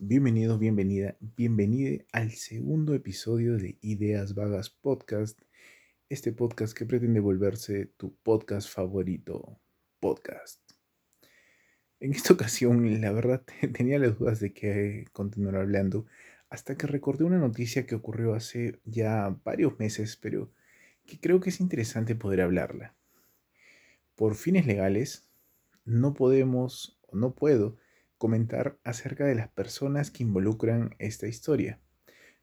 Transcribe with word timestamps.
Bienvenido, 0.00 0.58
bienvenida, 0.58 1.16
bienvenida 1.18 2.04
al 2.12 2.30
segundo 2.30 2.94
episodio 2.94 3.56
de 3.56 3.78
Ideas 3.80 4.36
Vagas 4.36 4.70
Podcast. 4.70 5.40
Este 6.08 6.30
podcast 6.30 6.72
que 6.72 6.86
pretende 6.86 7.18
volverse 7.18 7.86
tu 7.96 8.14
podcast 8.22 8.72
favorito. 8.72 9.58
Podcast. 9.98 10.60
En 11.98 12.12
esta 12.12 12.32
ocasión, 12.32 13.00
la 13.00 13.10
verdad, 13.10 13.42
tenía 13.74 13.98
las 13.98 14.16
dudas 14.16 14.38
de 14.38 14.52
que 14.52 15.06
continuar 15.10 15.56
hablando 15.56 16.06
hasta 16.48 16.76
que 16.76 16.86
recordé 16.86 17.24
una 17.24 17.38
noticia 17.38 17.84
que 17.84 17.96
ocurrió 17.96 18.34
hace 18.34 18.78
ya 18.84 19.36
varios 19.42 19.80
meses, 19.80 20.16
pero 20.16 20.52
que 21.06 21.18
creo 21.18 21.40
que 21.40 21.50
es 21.50 21.58
interesante 21.58 22.14
poder 22.14 22.42
hablarla. 22.42 22.94
Por 24.14 24.36
fines 24.36 24.64
legales, 24.64 25.28
no 25.84 26.14
podemos 26.14 27.00
o 27.08 27.16
no 27.16 27.34
puedo 27.34 27.78
comentar 28.18 28.78
acerca 28.84 29.24
de 29.24 29.36
las 29.36 29.48
personas 29.48 30.10
que 30.10 30.24
involucran 30.24 30.94
esta 30.98 31.28
historia. 31.28 31.80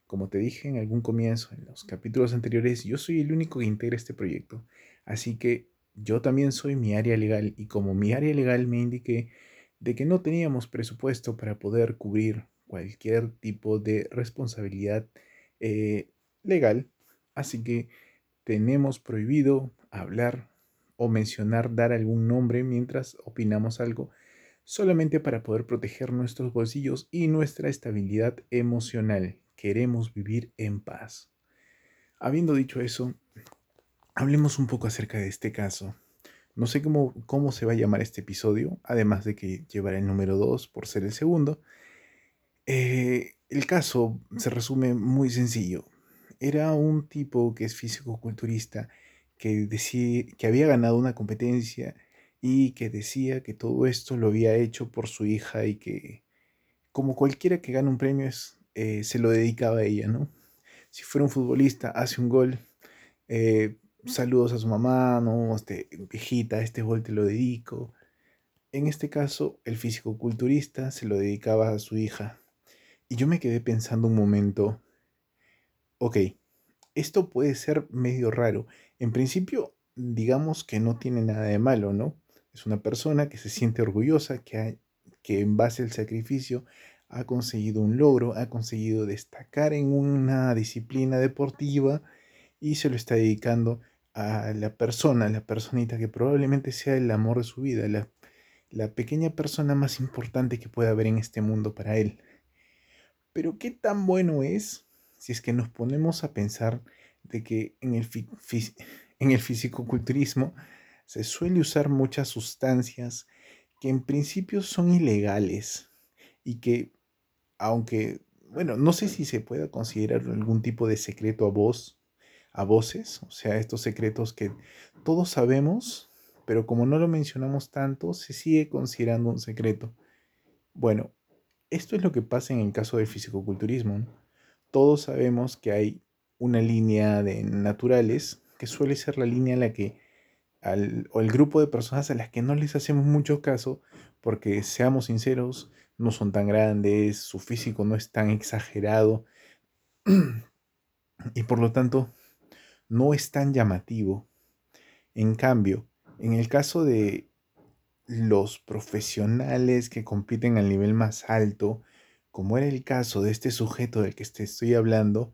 Como 0.07 0.29
te 0.29 0.37
dije 0.37 0.69
en 0.69 0.77
algún 0.77 1.01
comienzo, 1.01 1.53
en 1.53 1.65
los 1.65 1.83
capítulos 1.83 2.33
anteriores, 2.33 2.83
yo 2.85 2.97
soy 2.97 3.21
el 3.21 3.31
único 3.31 3.59
que 3.59 3.65
integra 3.65 3.95
este 3.95 4.13
proyecto, 4.13 4.65
así 5.05 5.37
que 5.37 5.67
yo 5.93 6.21
también 6.21 6.51
soy 6.51 6.75
mi 6.75 6.95
área 6.95 7.17
legal 7.17 7.53
y 7.57 7.67
como 7.67 7.93
mi 7.93 8.13
área 8.13 8.33
legal 8.33 8.67
me 8.67 8.79
indiqué 8.79 9.29
de 9.79 9.95
que 9.95 10.05
no 10.05 10.21
teníamos 10.21 10.67
presupuesto 10.67 11.37
para 11.37 11.59
poder 11.59 11.97
cubrir 11.97 12.45
cualquier 12.67 13.31
tipo 13.31 13.79
de 13.79 14.07
responsabilidad 14.11 15.07
eh, 15.59 16.09
legal, 16.43 16.89
así 17.33 17.63
que 17.63 17.89
tenemos 18.43 18.99
prohibido 18.99 19.71
hablar 19.89 20.49
o 20.97 21.09
mencionar, 21.09 21.75
dar 21.75 21.91
algún 21.91 22.27
nombre 22.27 22.63
mientras 22.63 23.17
opinamos 23.23 23.79
algo 23.79 24.11
solamente 24.65 25.19
para 25.19 25.43
poder 25.43 25.65
proteger 25.65 26.11
nuestros 26.11 26.51
bolsillos 26.51 27.07
y 27.11 27.27
nuestra 27.27 27.69
estabilidad 27.69 28.35
emocional. 28.49 29.37
Queremos 29.55 30.13
vivir 30.13 30.51
en 30.57 30.81
paz. 30.81 31.29
Habiendo 32.19 32.55
dicho 32.55 32.81
eso, 32.81 33.13
hablemos 34.15 34.59
un 34.59 34.67
poco 34.67 34.87
acerca 34.87 35.19
de 35.19 35.27
este 35.27 35.51
caso. 35.51 35.95
No 36.55 36.67
sé 36.67 36.81
cómo, 36.81 37.13
cómo 37.25 37.51
se 37.51 37.65
va 37.65 37.73
a 37.73 37.75
llamar 37.75 38.01
este 38.01 38.21
episodio, 38.21 38.79
además 38.83 39.23
de 39.23 39.35
que 39.35 39.65
llevará 39.71 39.99
el 39.99 40.07
número 40.07 40.35
2 40.37 40.67
por 40.67 40.87
ser 40.87 41.03
el 41.03 41.13
segundo. 41.13 41.61
Eh, 42.65 43.35
el 43.49 43.67
caso 43.67 44.19
se 44.37 44.49
resume 44.49 44.95
muy 44.95 45.29
sencillo. 45.29 45.85
Era 46.39 46.73
un 46.73 47.07
tipo 47.07 47.53
que 47.53 47.65
es 47.65 47.75
físico-culturista 47.75 48.89
que, 49.37 49.67
decía, 49.67 50.25
que 50.37 50.47
había 50.47 50.65
ganado 50.65 50.97
una 50.97 51.13
competencia 51.13 51.95
y 52.47 52.73
que 52.73 52.91
decía 52.91 53.41
que 53.41 53.55
todo 53.55 53.87
esto 53.87 54.17
lo 54.17 54.27
había 54.27 54.55
hecho 54.55 54.91
por 54.91 55.07
su 55.07 55.25
hija 55.25 55.65
y 55.65 55.77
que 55.77 56.23
como 56.91 57.15
cualquiera 57.15 57.59
que 57.59 57.71
gana 57.71 57.89
un 57.89 57.97
premio 57.97 58.27
es, 58.27 58.59
eh, 58.75 59.03
se 59.03 59.17
lo 59.17 59.31
dedicaba 59.31 59.79
a 59.79 59.83
ella, 59.83 60.07
¿no? 60.07 60.29
Si 60.91 61.01
fuera 61.01 61.23
un 61.25 61.31
futbolista, 61.31 61.89
hace 61.89 62.21
un 62.21 62.29
gol, 62.29 62.59
eh, 63.27 63.77
saludos 64.05 64.53
a 64.53 64.59
su 64.59 64.67
mamá, 64.67 65.21
¿no? 65.21 65.55
Este, 65.55 65.89
viejita, 66.11 66.61
este 66.61 66.83
gol 66.83 67.01
te 67.01 67.13
lo 67.13 67.25
dedico. 67.25 67.93
En 68.71 68.85
este 68.85 69.09
caso, 69.09 69.59
el 69.65 69.75
físico-culturista 69.75 70.91
se 70.91 71.07
lo 71.07 71.17
dedicaba 71.17 71.69
a 71.69 71.79
su 71.79 71.97
hija. 71.97 72.39
Y 73.09 73.15
yo 73.15 73.25
me 73.25 73.39
quedé 73.39 73.59
pensando 73.59 74.07
un 74.07 74.13
momento, 74.15 74.83
ok, 75.97 76.17
esto 76.93 77.31
puede 77.31 77.55
ser 77.55 77.87
medio 77.89 78.29
raro. 78.29 78.67
En 78.99 79.11
principio, 79.11 79.73
digamos 79.95 80.63
que 80.63 80.79
no 80.79 80.99
tiene 80.99 81.23
nada 81.23 81.45
de 81.45 81.57
malo, 81.57 81.91
¿no? 81.91 82.15
Es 82.55 82.65
una 82.65 82.81
persona 82.81 83.27
que 83.27 83.37
se 83.37 83.49
siente 83.49 83.81
orgullosa, 83.81 84.37
que, 84.37 84.79
que 85.21 85.41
en 85.41 85.57
base 85.57 85.83
al 85.83 85.91
sacrificio 85.91 86.63
ha 87.09 87.25
conseguido 87.25 87.81
un 87.81 87.97
logro, 87.97 88.33
ha 88.33 88.49
conseguido 88.49 89.05
destacar 89.05 89.73
en 89.73 89.91
una 89.91 90.55
disciplina 90.55 91.19
deportiva 91.19 92.01
y 92.61 92.75
se 92.75 92.89
lo 92.89 92.95
está 92.95 93.15
dedicando 93.15 93.81
a 94.13 94.53
la 94.55 94.73
persona, 94.77 95.25
a 95.25 95.29
la 95.29 95.41
personita 95.45 95.97
que 95.97 96.07
probablemente 96.07 96.71
sea 96.71 96.95
el 96.95 97.11
amor 97.11 97.39
de 97.39 97.43
su 97.43 97.61
vida, 97.61 97.89
la, 97.89 98.07
la 98.69 98.93
pequeña 98.93 99.31
persona 99.31 99.75
más 99.75 99.99
importante 99.99 100.57
que 100.57 100.69
pueda 100.69 100.91
haber 100.91 101.07
en 101.07 101.17
este 101.17 101.41
mundo 101.41 101.75
para 101.75 101.97
él. 101.97 102.21
Pero 103.33 103.57
qué 103.57 103.71
tan 103.71 104.05
bueno 104.05 104.43
es 104.43 104.87
si 105.17 105.33
es 105.33 105.41
que 105.41 105.51
nos 105.51 105.67
ponemos 105.67 106.23
a 106.23 106.33
pensar 106.33 106.81
de 107.23 107.43
que 107.43 107.75
en 107.81 107.95
el, 107.95 108.07
en 109.19 109.31
el 109.31 109.41
se 111.05 111.23
suele 111.23 111.59
usar 111.59 111.89
muchas 111.89 112.27
sustancias 112.27 113.27
que 113.79 113.89
en 113.89 114.03
principio 114.03 114.61
son 114.61 114.93
ilegales 114.93 115.91
y 116.43 116.59
que, 116.59 116.93
aunque, 117.57 118.21
bueno, 118.49 118.77
no 118.77 118.93
sé 118.93 119.07
si 119.07 119.25
se 119.25 119.41
pueda 119.41 119.69
considerar 119.69 120.21
algún 120.21 120.61
tipo 120.61 120.87
de 120.87 120.97
secreto 120.97 121.45
a 121.45 121.51
voz, 121.51 121.99
a 122.51 122.63
voces, 122.63 123.21
o 123.23 123.31
sea, 123.31 123.57
estos 123.57 123.81
secretos 123.81 124.33
que 124.33 124.51
todos 125.03 125.29
sabemos, 125.29 126.09
pero 126.45 126.65
como 126.65 126.85
no 126.85 126.99
lo 126.99 127.07
mencionamos 127.07 127.71
tanto, 127.71 128.13
se 128.13 128.33
sigue 128.33 128.69
considerando 128.69 129.29
un 129.29 129.39
secreto. 129.39 129.93
Bueno, 130.73 131.11
esto 131.69 131.95
es 131.95 132.03
lo 132.03 132.11
que 132.11 132.21
pasa 132.21 132.53
en 132.53 132.59
el 132.59 132.71
caso 132.71 132.97
del 132.97 133.07
fisicoculturismo. 133.07 134.05
Todos 134.71 135.01
sabemos 135.01 135.57
que 135.57 135.71
hay 135.71 136.01
una 136.37 136.61
línea 136.61 137.23
de 137.23 137.43
naturales 137.43 138.43
que 138.57 138.67
suele 138.67 138.95
ser 138.95 139.17
la 139.17 139.25
línea 139.25 139.53
en 139.53 139.59
la 139.59 139.73
que 139.73 140.04
o 141.11 141.21
el 141.21 141.31
grupo 141.31 141.61
de 141.61 141.67
personas 141.67 142.09
a 142.09 142.15
las 142.15 142.29
que 142.29 142.41
no 142.41 142.55
les 142.55 142.75
hacemos 142.75 143.05
mucho 143.05 143.41
caso, 143.41 143.81
porque 144.21 144.63
seamos 144.63 145.05
sinceros, 145.05 145.71
no 145.97 146.11
son 146.11 146.31
tan 146.31 146.47
grandes, 146.47 147.19
su 147.19 147.39
físico 147.39 147.85
no 147.85 147.95
es 147.95 148.11
tan 148.11 148.29
exagerado 148.29 149.25
y 151.33 151.43
por 151.43 151.59
lo 151.59 151.71
tanto 151.71 152.09
no 152.89 153.13
es 153.13 153.31
tan 153.31 153.53
llamativo. 153.53 154.27
En 155.13 155.35
cambio, 155.35 155.87
en 156.19 156.33
el 156.33 156.49
caso 156.49 156.83
de 156.83 157.29
los 158.07 158.59
profesionales 158.59 159.89
que 159.89 160.03
compiten 160.03 160.57
al 160.57 160.69
nivel 160.69 160.93
más 160.93 161.29
alto, 161.29 161.81
como 162.31 162.57
era 162.57 162.67
el 162.67 162.83
caso 162.83 163.21
de 163.21 163.31
este 163.31 163.51
sujeto 163.51 164.01
del 164.01 164.15
que 164.15 164.25
te 164.25 164.43
estoy 164.43 164.73
hablando, 164.73 165.33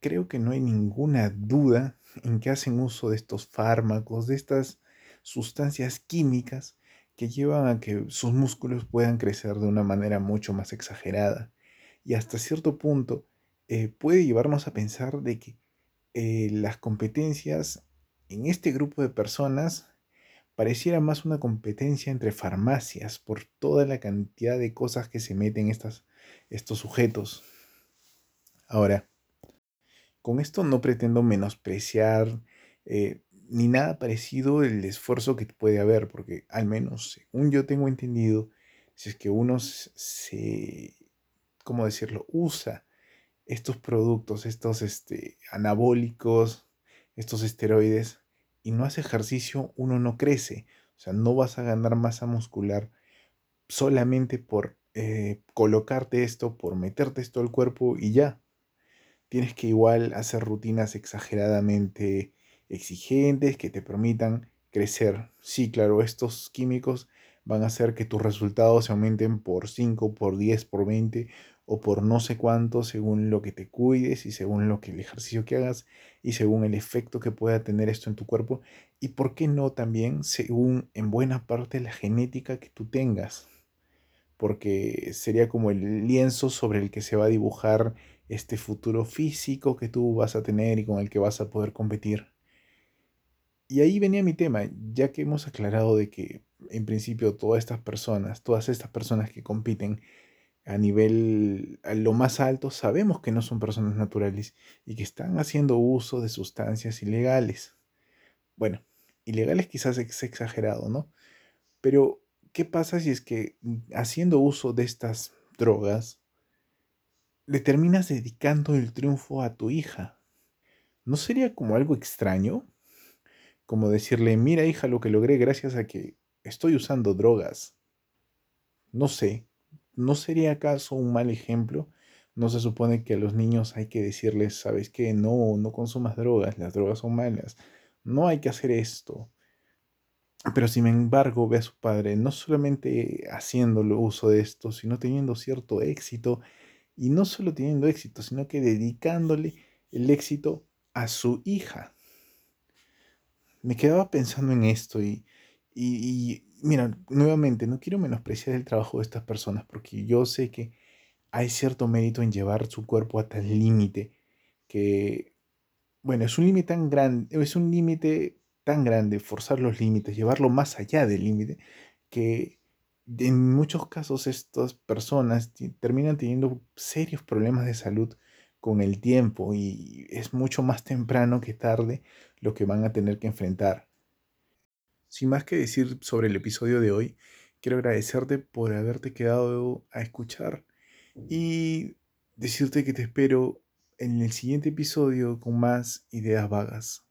creo 0.00 0.28
que 0.28 0.38
no 0.38 0.50
hay 0.50 0.60
ninguna 0.60 1.30
duda 1.30 1.96
en 2.22 2.40
que 2.40 2.50
hacen 2.50 2.80
uso 2.80 3.10
de 3.10 3.16
estos 3.16 3.46
fármacos, 3.46 4.26
de 4.26 4.34
estas 4.36 4.80
sustancias 5.22 6.00
químicas 6.00 6.76
que 7.16 7.28
llevan 7.28 7.66
a 7.66 7.80
que 7.80 8.04
sus 8.08 8.32
músculos 8.32 8.84
puedan 8.84 9.18
crecer 9.18 9.56
de 9.56 9.66
una 9.66 9.82
manera 9.82 10.18
mucho 10.18 10.52
más 10.52 10.72
exagerada. 10.72 11.52
Y 12.04 12.14
hasta 12.14 12.38
cierto 12.38 12.78
punto 12.78 13.26
eh, 13.68 13.88
puede 13.88 14.26
llevarnos 14.26 14.66
a 14.66 14.72
pensar 14.72 15.22
de 15.22 15.38
que 15.38 15.58
eh, 16.12 16.48
las 16.52 16.76
competencias 16.76 17.84
en 18.28 18.46
este 18.46 18.72
grupo 18.72 19.02
de 19.02 19.08
personas 19.08 19.88
pareciera 20.54 21.00
más 21.00 21.24
una 21.24 21.40
competencia 21.40 22.10
entre 22.12 22.32
farmacias 22.32 23.18
por 23.18 23.44
toda 23.58 23.86
la 23.86 23.98
cantidad 23.98 24.58
de 24.58 24.74
cosas 24.74 25.08
que 25.08 25.20
se 25.20 25.34
meten 25.34 25.68
estas, 25.68 26.04
estos 26.50 26.78
sujetos. 26.78 27.42
Ahora, 28.68 29.08
con 30.24 30.40
esto 30.40 30.64
no 30.64 30.80
pretendo 30.80 31.22
menospreciar 31.22 32.40
eh, 32.86 33.20
ni 33.50 33.68
nada 33.68 33.98
parecido 33.98 34.62
el 34.62 34.82
esfuerzo 34.86 35.36
que 35.36 35.44
puede 35.44 35.80
haber, 35.80 36.08
porque 36.08 36.46
al 36.48 36.64
menos 36.64 37.12
según 37.12 37.50
yo 37.50 37.66
tengo 37.66 37.88
entendido, 37.88 38.48
si 38.94 39.10
es 39.10 39.16
que 39.16 39.28
uno 39.28 39.58
se, 39.58 40.96
¿cómo 41.62 41.84
decirlo?, 41.84 42.24
usa 42.28 42.86
estos 43.44 43.76
productos, 43.76 44.46
estos 44.46 44.80
este, 44.80 45.36
anabólicos, 45.52 46.70
estos 47.16 47.42
esteroides, 47.42 48.20
y 48.62 48.72
no 48.72 48.86
hace 48.86 49.02
ejercicio, 49.02 49.74
uno 49.76 49.98
no 49.98 50.16
crece. 50.16 50.64
O 50.96 51.00
sea, 51.00 51.12
no 51.12 51.34
vas 51.34 51.58
a 51.58 51.64
ganar 51.64 51.96
masa 51.96 52.24
muscular 52.24 52.90
solamente 53.68 54.38
por 54.38 54.78
eh, 54.94 55.42
colocarte 55.52 56.22
esto, 56.22 56.56
por 56.56 56.76
meterte 56.76 57.20
esto 57.20 57.40
al 57.40 57.50
cuerpo 57.50 57.98
y 57.98 58.12
ya 58.12 58.40
tienes 59.34 59.52
que 59.52 59.66
igual 59.66 60.12
hacer 60.14 60.44
rutinas 60.44 60.94
exageradamente 60.94 62.34
exigentes 62.68 63.56
que 63.56 63.68
te 63.68 63.82
permitan 63.82 64.48
crecer. 64.70 65.32
Sí, 65.40 65.72
claro, 65.72 66.02
estos 66.02 66.50
químicos 66.50 67.08
van 67.44 67.64
a 67.64 67.66
hacer 67.66 67.94
que 67.94 68.04
tus 68.04 68.22
resultados 68.22 68.84
se 68.84 68.92
aumenten 68.92 69.40
por 69.40 69.68
5, 69.68 70.14
por 70.14 70.36
10, 70.36 70.64
por 70.66 70.86
20 70.86 71.30
o 71.66 71.80
por 71.80 72.04
no 72.04 72.20
sé 72.20 72.36
cuánto 72.36 72.84
según 72.84 73.28
lo 73.28 73.42
que 73.42 73.50
te 73.50 73.68
cuides 73.68 74.24
y 74.24 74.30
según 74.30 74.68
lo 74.68 74.80
que 74.80 74.92
el 74.92 75.00
ejercicio 75.00 75.44
que 75.44 75.56
hagas 75.56 75.84
y 76.22 76.34
según 76.34 76.64
el 76.64 76.74
efecto 76.74 77.18
que 77.18 77.32
pueda 77.32 77.64
tener 77.64 77.88
esto 77.88 78.10
en 78.10 78.14
tu 78.14 78.26
cuerpo 78.26 78.60
y 79.00 79.08
por 79.08 79.34
qué 79.34 79.48
no 79.48 79.72
también 79.72 80.22
según 80.22 80.90
en 80.94 81.10
buena 81.10 81.44
parte 81.44 81.80
la 81.80 81.90
genética 81.90 82.60
que 82.60 82.68
tú 82.68 82.86
tengas 82.86 83.48
porque 84.36 85.10
sería 85.12 85.48
como 85.48 85.70
el 85.70 86.06
lienzo 86.06 86.50
sobre 86.50 86.78
el 86.80 86.90
que 86.90 87.00
se 87.00 87.16
va 87.16 87.24
a 87.24 87.28
dibujar 87.28 87.94
este 88.28 88.56
futuro 88.56 89.04
físico 89.04 89.76
que 89.76 89.88
tú 89.88 90.14
vas 90.14 90.36
a 90.36 90.42
tener 90.42 90.78
y 90.78 90.86
con 90.86 90.98
el 91.00 91.10
que 91.10 91.18
vas 91.18 91.40
a 91.40 91.50
poder 91.50 91.72
competir. 91.72 92.32
Y 93.68 93.80
ahí 93.80 93.98
venía 93.98 94.22
mi 94.22 94.34
tema, 94.34 94.68
ya 94.92 95.10
que 95.12 95.22
hemos 95.22 95.46
aclarado 95.46 95.96
de 95.96 96.10
que 96.10 96.42
en 96.70 96.86
principio 96.86 97.36
todas 97.36 97.60
estas 97.60 97.80
personas, 97.80 98.42
todas 98.42 98.68
estas 98.68 98.90
personas 98.90 99.30
que 99.30 99.42
compiten, 99.42 100.00
a 100.66 100.78
nivel, 100.78 101.78
a 101.82 101.94
lo 101.94 102.12
más 102.12 102.40
alto, 102.40 102.70
sabemos 102.70 103.20
que 103.20 103.32
no 103.32 103.42
son 103.42 103.60
personas 103.60 103.96
naturales 103.96 104.54
y 104.86 104.96
que 104.96 105.02
están 105.02 105.38
haciendo 105.38 105.76
uso 105.76 106.20
de 106.20 106.28
sustancias 106.28 107.02
ilegales. 107.02 107.76
Bueno, 108.56 108.82
ilegales 109.24 109.66
quizás 109.66 109.98
es 109.98 110.22
exagerado, 110.22 110.88
¿no? 110.88 111.10
Pero, 111.80 112.22
¿qué 112.52 112.64
pasa 112.64 113.00
si 113.00 113.10
es 113.10 113.20
que 113.20 113.56
mm, 113.62 113.76
haciendo 113.94 114.38
uso 114.38 114.72
de 114.72 114.84
estas 114.84 115.32
drogas, 115.58 116.20
le 117.46 117.60
terminas 117.60 118.08
dedicando 118.08 118.74
el 118.74 118.92
triunfo 118.92 119.42
a 119.42 119.56
tu 119.56 119.70
hija? 119.70 120.20
¿No 121.04 121.16
sería 121.16 121.54
como 121.54 121.76
algo 121.76 121.94
extraño? 121.94 122.66
Como 123.66 123.90
decirle, 123.90 124.36
mira 124.36 124.64
hija, 124.64 124.88
lo 124.88 125.00
que 125.00 125.10
logré 125.10 125.36
gracias 125.36 125.74
a 125.74 125.86
que 125.86 126.16
estoy 126.42 126.74
usando 126.74 127.14
drogas. 127.14 127.76
No 128.92 129.08
sé, 129.08 129.46
¿no 129.94 130.14
sería 130.14 130.52
acaso 130.52 130.94
un 130.94 131.12
mal 131.12 131.30
ejemplo? 131.30 131.90
No 132.34 132.48
se 132.48 132.60
supone 132.60 133.04
que 133.04 133.14
a 133.14 133.18
los 133.18 133.34
niños 133.34 133.76
hay 133.76 133.86
que 133.86 134.02
decirles, 134.02 134.56
¿sabes 134.60 134.90
qué? 134.90 135.12
No, 135.12 135.56
no 135.56 135.72
consumas 135.72 136.16
drogas, 136.16 136.58
las 136.58 136.74
drogas 136.74 137.00
son 137.00 137.14
malas. 137.14 137.56
No 138.02 138.26
hay 138.28 138.40
que 138.40 138.48
hacer 138.48 138.70
esto. 138.70 139.30
Pero 140.54 140.68
sin 140.68 140.86
embargo 140.86 141.48
ve 141.48 141.58
a 141.58 141.62
su 141.62 141.74
padre 141.78 142.16
no 142.16 142.30
solamente 142.30 143.24
haciéndolo 143.30 143.98
uso 143.98 144.28
de 144.28 144.40
esto, 144.40 144.72
sino 144.72 144.98
teniendo 144.98 145.34
cierto 145.36 145.80
éxito. 145.80 146.40
Y 146.96 147.10
no 147.10 147.24
solo 147.24 147.54
teniendo 147.54 147.86
éxito, 147.86 148.22
sino 148.22 148.46
que 148.46 148.60
dedicándole 148.60 149.54
el 149.90 150.10
éxito 150.10 150.66
a 150.92 151.08
su 151.08 151.42
hija. 151.44 151.94
Me 153.62 153.76
quedaba 153.76 154.10
pensando 154.10 154.52
en 154.52 154.64
esto 154.64 155.02
y, 155.02 155.24
y, 155.74 156.44
mira, 156.62 156.96
nuevamente, 157.08 157.66
no 157.66 157.80
quiero 157.80 157.98
menospreciar 157.98 158.56
el 158.56 158.64
trabajo 158.64 158.98
de 158.98 159.02
estas 159.02 159.24
personas 159.24 159.64
porque 159.64 160.06
yo 160.06 160.26
sé 160.26 160.50
que 160.50 160.72
hay 161.30 161.48
cierto 161.48 161.88
mérito 161.88 162.22
en 162.22 162.30
llevar 162.30 162.66
su 162.66 162.86
cuerpo 162.86 163.18
a 163.18 163.28
tal 163.28 163.48
límite 163.48 164.12
que, 164.68 165.34
bueno, 166.02 166.24
es 166.24 166.38
un 166.38 166.46
límite 166.46 166.68
tan 166.68 166.90
grande, 166.90 167.42
es 167.42 167.56
un 167.56 167.70
límite 167.70 168.38
tan 168.64 168.84
grande, 168.84 169.20
forzar 169.20 169.60
los 169.60 169.80
límites, 169.80 170.16
llevarlo 170.16 170.48
más 170.48 170.78
allá 170.78 171.06
del 171.06 171.24
límite, 171.24 171.58
que 172.08 172.60
en 173.06 173.54
muchos 173.54 173.88
casos 173.88 174.26
estas 174.26 174.74
personas 174.74 175.52
terminan 175.80 176.16
teniendo 176.16 176.60
serios 176.76 177.22
problemas 177.22 177.66
de 177.66 177.74
salud 177.74 178.16
con 178.60 178.80
el 178.80 179.00
tiempo 179.00 179.54
y 179.54 180.06
es 180.08 180.32
mucho 180.32 180.62
más 180.62 180.84
temprano 180.84 181.40
que 181.40 181.52
tarde 181.52 182.02
lo 182.40 182.54
que 182.54 182.64
van 182.64 182.84
a 182.84 182.92
tener 182.92 183.18
que 183.18 183.26
enfrentar. 183.26 183.88
Sin 185.08 185.28
más 185.28 185.44
que 185.44 185.56
decir 185.56 185.98
sobre 186.00 186.28
el 186.28 186.36
episodio 186.36 186.80
de 186.80 186.90
hoy, 186.90 187.16
quiero 187.60 187.76
agradecerte 187.76 188.38
por 188.38 188.72
haberte 188.72 189.12
quedado 189.12 189.86
a 189.90 190.00
escuchar 190.00 190.64
y 191.28 191.96
decirte 192.36 192.84
que 192.84 192.92
te 192.92 193.02
espero 193.02 193.60
en 193.98 194.20
el 194.22 194.32
siguiente 194.32 194.70
episodio 194.70 195.38
con 195.40 195.60
más 195.60 196.06
ideas 196.10 196.48
vagas. 196.48 197.03